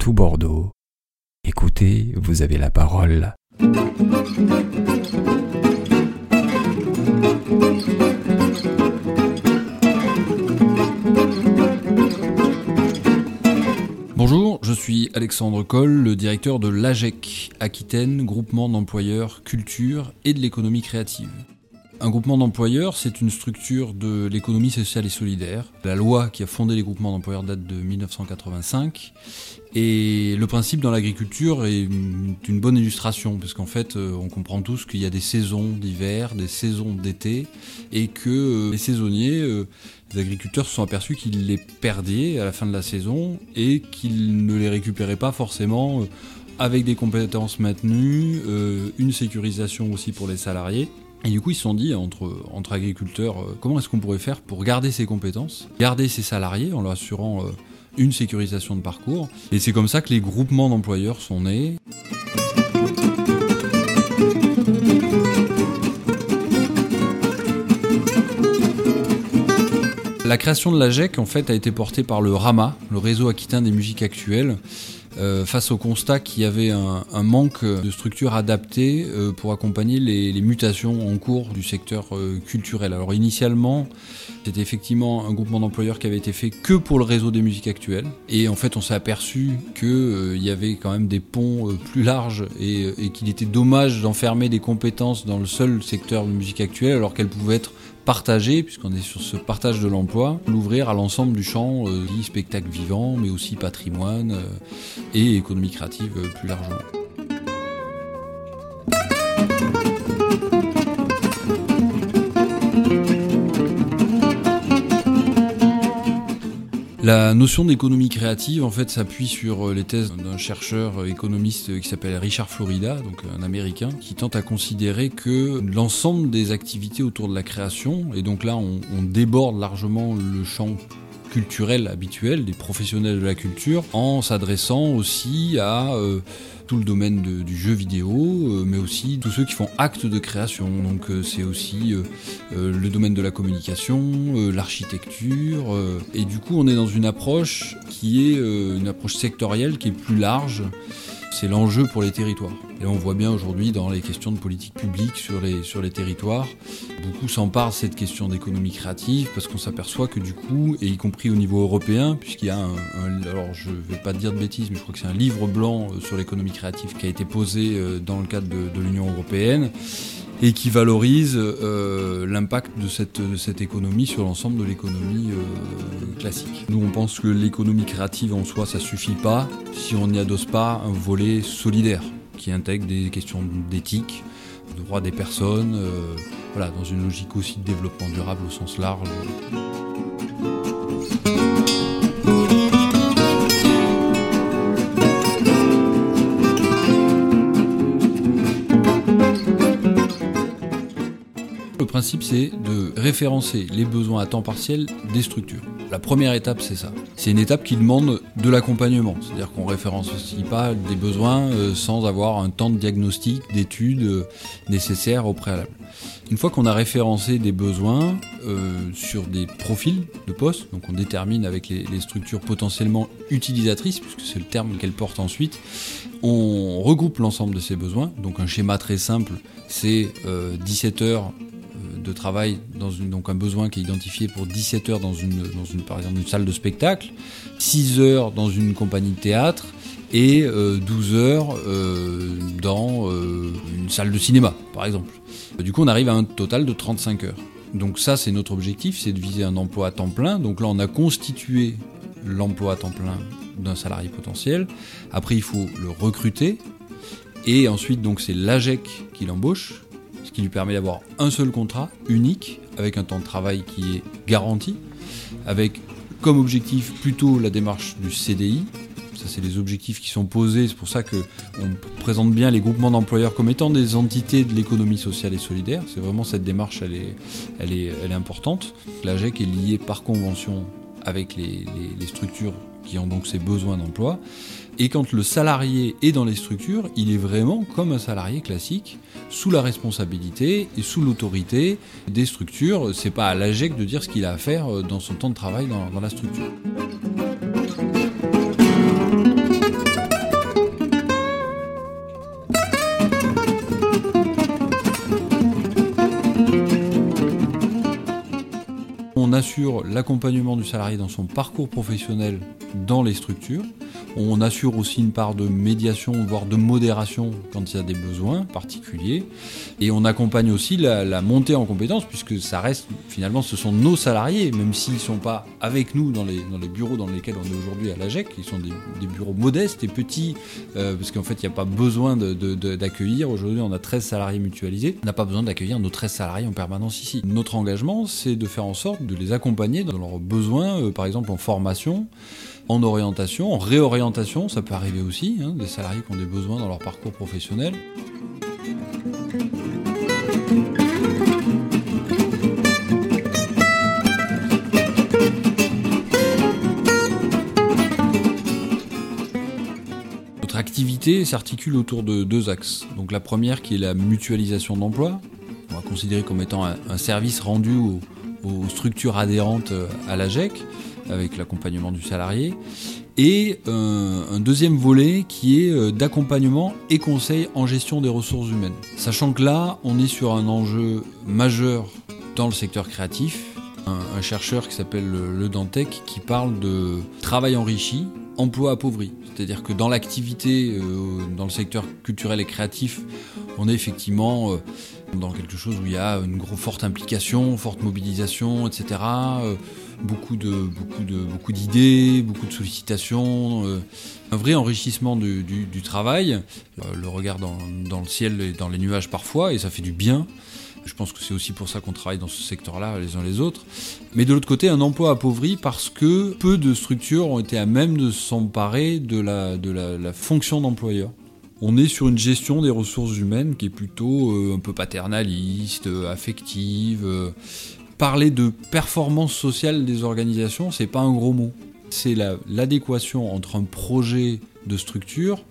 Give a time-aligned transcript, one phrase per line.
[0.00, 0.72] tout Bordeaux.
[1.44, 3.34] Écoutez, vous avez la parole.
[14.16, 20.40] Bonjour, je suis Alexandre Coll, le directeur de l'AGEC Aquitaine, groupement d'employeurs culture et de
[20.40, 21.28] l'économie créative.
[22.02, 25.66] Un groupement d'employeurs, c'est une structure de l'économie sociale et solidaire.
[25.84, 29.12] La loi qui a fondé les groupements d'employeurs date de 1985.
[29.74, 34.62] Et le principe dans l'agriculture est une, bonne illustration, parce qu'en fait, euh, on comprend
[34.62, 37.46] tous qu'il y a des saisons d'hiver, des saisons d'été,
[37.92, 39.68] et que euh, les saisonniers, euh,
[40.14, 43.80] les agriculteurs se sont aperçus qu'ils les perdaient à la fin de la saison, et
[43.80, 46.06] qu'ils ne les récupéraient pas forcément
[46.58, 48.40] avec des compétences maintenues,
[48.98, 50.88] une sécurisation aussi pour les salariés.
[51.24, 54.18] Et du coup, ils se sont dit, entre, entre agriculteurs, euh, comment est-ce qu'on pourrait
[54.18, 57.50] faire pour garder ses compétences, garder ses salariés en leur assurant euh,
[57.98, 59.28] une sécurisation de parcours.
[59.52, 61.76] Et c'est comme ça que les groupements d'employeurs sont nés.
[70.24, 73.28] La création de la GEC en fait a été portée par le RAMA, le réseau
[73.28, 74.58] aquitain des musiques actuelles,
[75.18, 79.98] euh, face au constat qu'il y avait un, manque de structures adaptées euh, pour accompagner
[79.98, 82.92] les, mutations en cours du secteur euh, culturel.
[82.92, 83.88] Alors initialement,
[84.44, 87.66] c'était effectivement un groupement d'employeurs qui avait été fait que pour le réseau des musiques
[87.66, 88.06] actuelles.
[88.28, 92.46] Et en fait, on s'est aperçu qu'il y avait quand même des ponts plus larges
[92.58, 96.96] et, et qu'il était dommage d'enfermer des compétences dans le seul secteur de musique actuelle
[96.96, 97.72] alors qu'elles pouvaient être
[98.04, 102.68] partager, puisqu'on est sur ce partage de l'emploi, l'ouvrir à l'ensemble du champ euh, spectacle
[102.68, 106.99] vivant, mais aussi patrimoine euh, et économie créative euh, plus largement.
[117.02, 121.88] La notion d'économie créative, en fait, s'appuie sur euh, les thèses d'un chercheur économiste qui
[121.88, 127.28] s'appelle Richard Florida, donc un américain, qui tente à considérer que l'ensemble des activités autour
[127.28, 130.76] de la création, et donc là, on, déborde largement le champ
[131.30, 136.20] culturel habituel des professionnels de la culture, en s'adressant aussi à euh,
[136.70, 140.20] tout le domaine du jeu vidéo, euh, mais aussi tous ceux qui font acte de
[140.20, 140.70] création.
[140.70, 144.00] Donc euh, c'est aussi euh, le domaine de la communication,
[144.54, 145.76] l'architecture.
[146.14, 149.92] et du coup, on est dans une approche qui est une approche sectorielle qui est
[149.92, 150.62] plus large
[151.30, 152.52] c'est l'enjeu pour les territoires.
[152.80, 155.90] Et on voit bien aujourd'hui dans les questions de politique publique sur les, sur les
[155.90, 156.46] territoires,
[157.04, 160.96] beaucoup s'emparent de cette question d'économie créative parce qu'on s'aperçoit que du coup, et y
[160.96, 164.70] compris au niveau européen, puisqu'il y a un, alors je vais pas dire de bêtises,
[164.70, 167.24] mais je crois que c'est un livre blanc euh, sur l'économie créative qui a été
[167.24, 169.70] posé euh, dans le cadre de l'Union européenne,
[170.42, 176.66] et qui valorise euh, l'impact de cette, économie sur l'ensemble de l'économie euh, classique.
[176.68, 180.46] Nous, on pense que l'économie créative en soi, ça suffit pas si on n'y adosse
[180.46, 182.02] pas un volet solidaire
[182.38, 184.24] qui intègre des questions d'éthique,
[184.76, 186.16] de droits des personnes, euh,
[186.54, 189.08] voilà, dans une logique aussi de développement durable au sens large.
[202.20, 205.62] C'est de référencer les besoins à temps partiel des structures.
[205.90, 206.92] La première étape, c'est ça.
[207.16, 209.16] C'est une étape qui demande de l'accompagnement.
[209.20, 214.28] C'est-à-dire qu'on référencie pas des besoins euh, sans avoir un temps de diagnostic, d'études euh,
[214.68, 215.70] nécessaires au préalable.
[216.30, 218.16] Une fois qu'on a référencé des besoins
[218.46, 224.00] euh, sur des profils de postes, donc on détermine avec les, les structures potentiellement utilisatrices,
[224.00, 225.58] puisque c'est le terme qu'elles portent ensuite,
[226.22, 228.12] on regroupe l'ensemble de ces besoins.
[228.22, 229.32] Donc un schéma très simple,
[229.68, 230.08] c'est
[230.64, 231.32] 17 heures
[232.02, 235.42] de travail dans une, donc un besoin qui est identifié pour 17 heures dans une,
[235.42, 237.12] dans une, par exemple, une salle de spectacle,
[237.58, 239.66] 6 heures dans une compagnie de théâtre
[240.12, 245.10] et 12 euh, heures euh, dans euh, une salle de cinéma, par exemple.
[245.58, 247.36] Du coup, on arrive à un total de 35 heures.
[247.74, 250.38] Donc ça, c'est notre objectif, c'est de viser un emploi à temps plein.
[250.38, 251.76] Donc là, on a constitué
[252.26, 253.18] l'emploi à temps plein
[253.58, 254.66] d'un salarié potentiel.
[255.12, 256.58] Après, il faut le recruter.
[257.46, 258.80] Et ensuite, donc, c'est l'AGEC
[259.14, 259.82] qui l'embauche,
[260.24, 263.96] ce qui lui permet d'avoir un seul contrat unique, avec un temps de travail qui
[263.96, 264.76] est garanti,
[265.46, 265.80] avec
[266.20, 268.64] comme objectif plutôt la démarche du CDI.
[269.14, 270.68] Ça, c'est les objectifs qui sont posés.
[270.68, 271.22] C'est pour ça qu'on
[272.00, 275.82] présente bien les groupements d'employeurs comme étant des entités de l'économie sociale et solidaire.
[275.92, 277.16] C'est vraiment cette démarche, elle est,
[277.58, 278.74] elle elle importante.
[279.04, 280.64] La GEC est liée par convention
[281.04, 284.18] avec les structures qui ont donc ces besoins d'emploi.
[284.82, 288.98] Et quand le salarié est dans les structures, il est vraiment comme un salarié classique,
[289.28, 291.76] sous la responsabilité et sous l'autorité
[292.08, 292.94] des structures.
[292.94, 295.28] C'est pas à l'AGEC de dire ce qu'il a à faire euh, dans son temps
[295.28, 296.50] de travail dans, dans la structure.
[309.16, 312.40] on assure l'accompagnement du salarié dans son parcours professionnel
[312.74, 313.62] dans les structures.
[314.16, 317.94] On assure aussi une part de médiation, voire de modération quand il y a des
[317.94, 319.24] besoins particuliers.
[319.80, 323.96] Et on accompagne aussi la, montée en compétences, puisque ça reste, finalement, ce sont nos
[323.96, 327.58] salariés, même s'ils ne sont pas avec nous dans les, bureaux dans lesquels on est
[327.58, 330.34] aujourd'hui à l'AGEC, qui sont des, bureaux modestes et petits,
[330.76, 333.30] euh, parce qu'en fait, il n'y a pas besoin d'accueillir.
[333.30, 334.96] Aujourd'hui, on a 13 salariés mutualisés.
[335.02, 337.22] On n'a pas besoin d'accueillir nos 13 salariés en permanence ici.
[337.24, 341.06] Notre engagement, c'est de faire en sorte de les accompagner dans leurs besoins, euh, par
[341.06, 342.06] exemple en formation,
[342.68, 343.99] en orientation, en réorientation,
[344.48, 347.74] ça peut arriver aussi, hein, des salariés qui ont des besoins dans leur parcours professionnel.
[360.40, 362.86] Notre activité s'articule autour de deux axes.
[362.96, 365.20] Donc la première qui est la mutualisation d'emploi,
[365.70, 368.00] on va considérer comme étant un, service rendu aux,
[368.44, 369.74] aux structures adhérentes
[370.08, 370.52] à l'AGEC
[371.10, 372.54] avec l'accompagnement du salarié,
[373.20, 378.48] et euh, un deuxième volet qui est euh, d'accompagnement et conseil en gestion des ressources
[378.48, 378.72] humaines.
[378.96, 381.86] Sachant que là, on est sur un enjeu majeur
[382.34, 383.44] dans le secteur créatif,
[383.86, 388.06] un, chercheur qui s'appelle Le Dantec qui parle de travail enrichi,
[388.38, 389.12] emploi appauvri.
[389.34, 390.82] C'est-à-dire que dans l'activité, euh,
[391.36, 393.00] dans le secteur culturel et créatif,
[393.58, 394.56] on est effectivement
[395.12, 398.98] dans quelque chose où il y a une forte implication, forte mobilisation, etc
[400.02, 403.80] beaucoup de beaucoup de beaucoup d'idées, beaucoup de sollicitations, euh,
[404.32, 405.44] un vrai enrichissement du,
[405.82, 406.32] travail,
[406.78, 407.56] euh, le regard dans,
[408.00, 410.26] le ciel et dans les nuages parfois, et ça fait du bien.
[410.86, 413.40] Je pense que c'est aussi pour ça qu'on travaille dans ce secteur-là les uns les
[413.40, 413.66] autres.
[414.14, 417.66] Mais de l'autre côté, un emploi appauvri parce que peu de structures ont été à
[417.66, 421.10] même de s'emparer de la, de la, fonction d'employeur.
[421.60, 425.86] On est sur une gestion des ressources humaines qui est plutôt euh, un peu paternaliste,
[426.08, 427.06] affective,
[428.00, 431.52] parler de performance sociale des organisations, c'est pas un gros mot.
[431.90, 432.16] C'est
[432.48, 435.44] l'adéquation entre un projet de structure,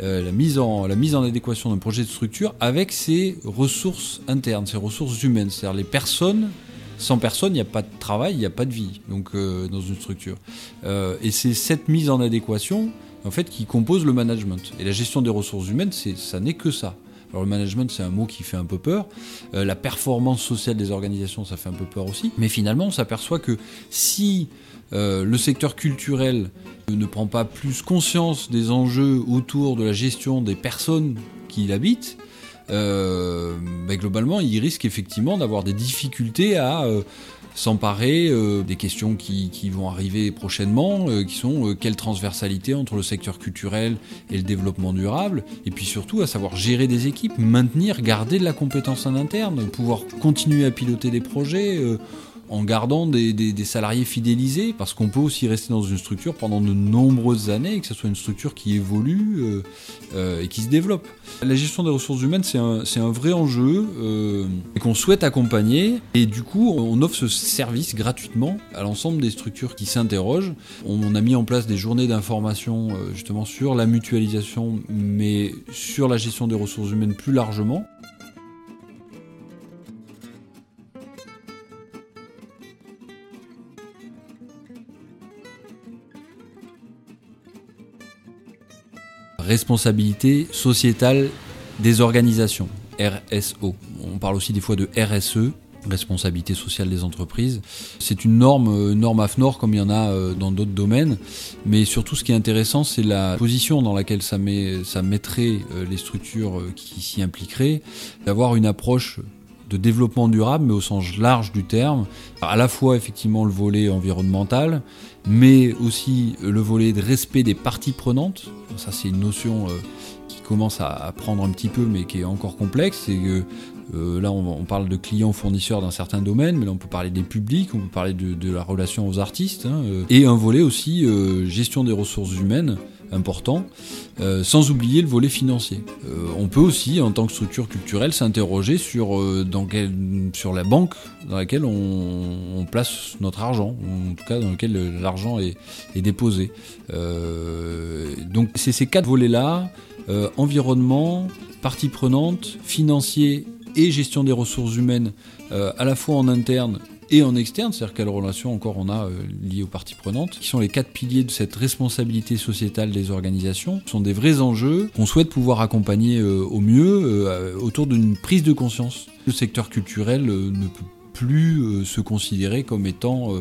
[0.00, 4.22] euh, la, mise en, la mise en adéquation d'un projet de structure avec ses ressources
[4.28, 6.48] internes, ses ressources humaines, c'est-à-dire les personnes.
[6.96, 9.34] Sans personne, il n'y a pas de travail, il n'y a pas de vie donc,
[9.34, 10.36] euh, dans une structure.
[10.84, 12.92] Euh, et c'est cette mise en adéquation
[13.26, 14.72] en fait, qui compose le management.
[14.78, 16.96] Et la gestion des ressources humaines, ça n'est que ça.
[17.30, 19.06] Alors le management, c'est un mot qui fait un peu peur.
[19.54, 22.32] Euh, la performance sociale des organisations, ça fait un peu peur aussi.
[22.38, 23.56] Mais finalement, on s'aperçoit que
[23.88, 24.48] si
[24.92, 26.50] euh, le secteur culturel
[26.90, 31.16] ne prend pas plus conscience des enjeux autour de la gestion des personnes
[31.48, 32.18] qui l'habitent,
[32.70, 33.56] euh,
[33.86, 36.84] ben, globalement, il risque effectivement d'avoir des difficultés à
[37.54, 42.96] s'emparer euh, des questions qui, vont arriver prochainement, euh, qui sont euh, quelle transversalité entre
[42.96, 43.96] le secteur culturel
[44.30, 48.44] et le développement durable, et puis surtout à savoir gérer des équipes, maintenir, garder de
[48.44, 51.78] la compétence en interne, pouvoir continuer à piloter des projets
[52.50, 56.72] en gardant des, salariés fidélisés, parce qu'on peut aussi rester dans une structure pendant de
[56.72, 59.62] nombreuses années et que ce soit une structure qui évolue euh,
[60.16, 61.06] euh, et qui se développe.
[61.42, 64.46] La gestion des ressources humaines, c'est un, vrai enjeu euh,
[64.80, 69.76] qu'on souhaite accompagner et du coup, on offre ce service gratuitement à l'ensemble des structures
[69.76, 70.52] qui s'interrogent.
[70.84, 76.16] On, a mis en place des journées d'information justement sur la mutualisation, mais sur la
[76.16, 77.86] gestion des ressources humaines plus largement.
[89.40, 91.28] Responsabilité sociétale
[91.78, 92.68] des organisations,
[92.98, 93.74] RSO.
[94.02, 95.52] On parle aussi des fois de RSE,
[95.88, 97.62] responsabilité sociale des entreprises.
[97.98, 101.16] C'est une norme, euh, norme AFNOR comme il y en a euh, dans d'autres domaines,
[101.64, 105.58] mais surtout ce qui est intéressant, c'est la position dans laquelle ça, met, ça mettrait
[105.74, 107.82] euh, les structures qui s'y impliqueraient,
[108.26, 109.20] d'avoir une approche
[109.70, 112.06] de développement durable, mais au sens large du terme,
[112.42, 114.82] à la fois effectivement le volet environnemental,
[115.26, 118.50] mais aussi le volet de respect des parties prenantes.
[118.76, 119.72] Ça, c'est une notion euh,
[120.28, 123.04] qui commence à, prendre un petit peu, mais qui est encore complexe.
[123.06, 123.42] C'est que
[123.94, 127.10] euh, là, on, parle de clients fournisseurs dans certains domaines, mais là, on peut parler
[127.10, 130.62] des publics, on peut parler de, la relation aux artistes, hein, euh, et un volet
[130.62, 131.06] aussi
[131.46, 132.76] gestion des ressources humaines
[133.12, 133.64] important,
[134.20, 135.82] euh, sans oublier le volet financier.
[136.06, 139.46] Euh, on peut aussi, en tant que structure culturelle, s'interroger sur, euh,
[140.32, 140.94] sur la banque
[141.28, 145.56] dans laquelle on, place notre argent, ou en tout cas dans laquelle l'argent est,
[145.96, 146.52] est, déposé.
[146.88, 149.70] donc c'est ces quatre volets-là,
[150.36, 151.26] environnement,
[151.62, 155.12] partie prenante, financier et gestion des ressources humaines,
[155.50, 156.78] à la fois en interne
[157.10, 159.10] et en externe, c'est-à-dire quelle relation encore on a euh,
[159.42, 163.82] liée aux parties prenantes, qui sont les quatre piliers de cette responsabilité sociétale des organisations,
[163.86, 168.42] sont des vrais enjeux qu'on souhaite pouvoir accompagner euh, au mieux euh, autour d'une prise
[168.42, 169.06] de conscience.
[169.26, 173.34] Le secteur culturel ne peut plus se considérer comme étant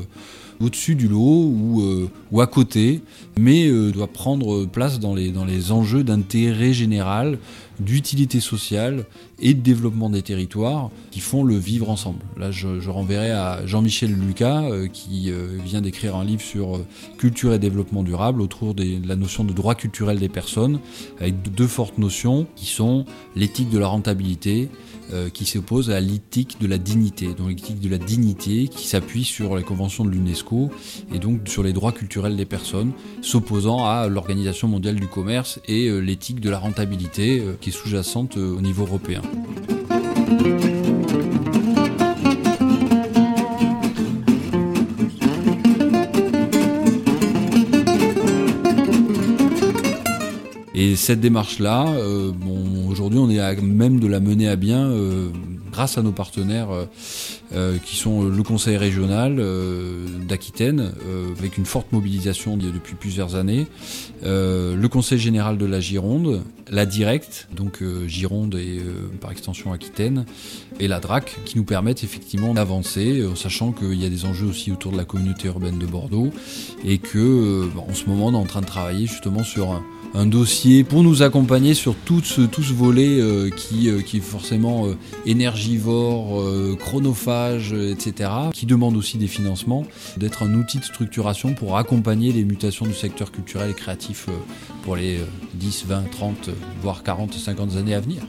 [0.61, 3.01] au-dessus du lot ou, euh, à côté,
[3.37, 7.37] mais euh, doit prendre place dans les, dans les enjeux d'intérêt général,
[7.79, 9.05] d'utilité sociale
[9.39, 12.19] et de développement des territoires qui font le vivre ensemble.
[12.37, 15.31] Là, je, renverrai à Jean-Michel Lucas euh, qui
[15.63, 16.81] vient d'écrire un livre sur
[17.17, 20.79] culture et développement durable autour de la notion de droit culturel des personnes,
[21.19, 24.69] avec deux fortes notions qui sont l'éthique de la rentabilité
[25.13, 27.27] euh, qui s'oppose à l'éthique de la dignité.
[27.33, 30.69] Donc l'éthique de la dignité qui s'appuie sur les conventions de l'UNESCO
[31.13, 35.87] et donc sur les droits culturels des personnes, s'opposant à l'Organisation mondiale du commerce et
[35.87, 39.21] euh, l'éthique de la rentabilité euh, qui est sous-jacente au niveau européen.
[50.79, 54.89] Et cette démarche-là, euh, bon, aujourd'hui, on est à même de la mener à bien
[54.89, 55.27] euh,
[55.73, 56.69] grâce à nos partenaires
[57.53, 59.43] euh, qui sont le Conseil régional
[60.25, 60.93] d'Aquitaine,
[61.37, 63.67] avec une forte mobilisation depuis plusieurs années,
[64.23, 68.79] le Conseil général de la Gironde, la Direct, donc Gironde et
[69.19, 70.25] par extension Aquitaine,
[70.79, 74.71] et la DRAC, qui nous permettent effectivement d'avancer, sachant qu'il y a des enjeux aussi
[74.71, 76.31] autour de la communauté urbaine de Bordeaux,
[76.85, 80.25] et que en ce moment, on est en train de travailler justement sur un un
[80.25, 84.21] dossier pour nous accompagner sur tout ce, tout ce volet euh, qui, euh, qui est
[84.21, 86.43] forcément euh, énergivore,
[86.79, 89.85] chronophage, etc., qui demande aussi des financements,
[90.17, 94.27] d'être un outil de structuration pour accompagner les mutations du secteur culturel et créatif
[94.83, 95.19] pour les
[95.55, 96.49] 10, 20, 30,
[96.81, 98.21] voire 40, 50 années à venir.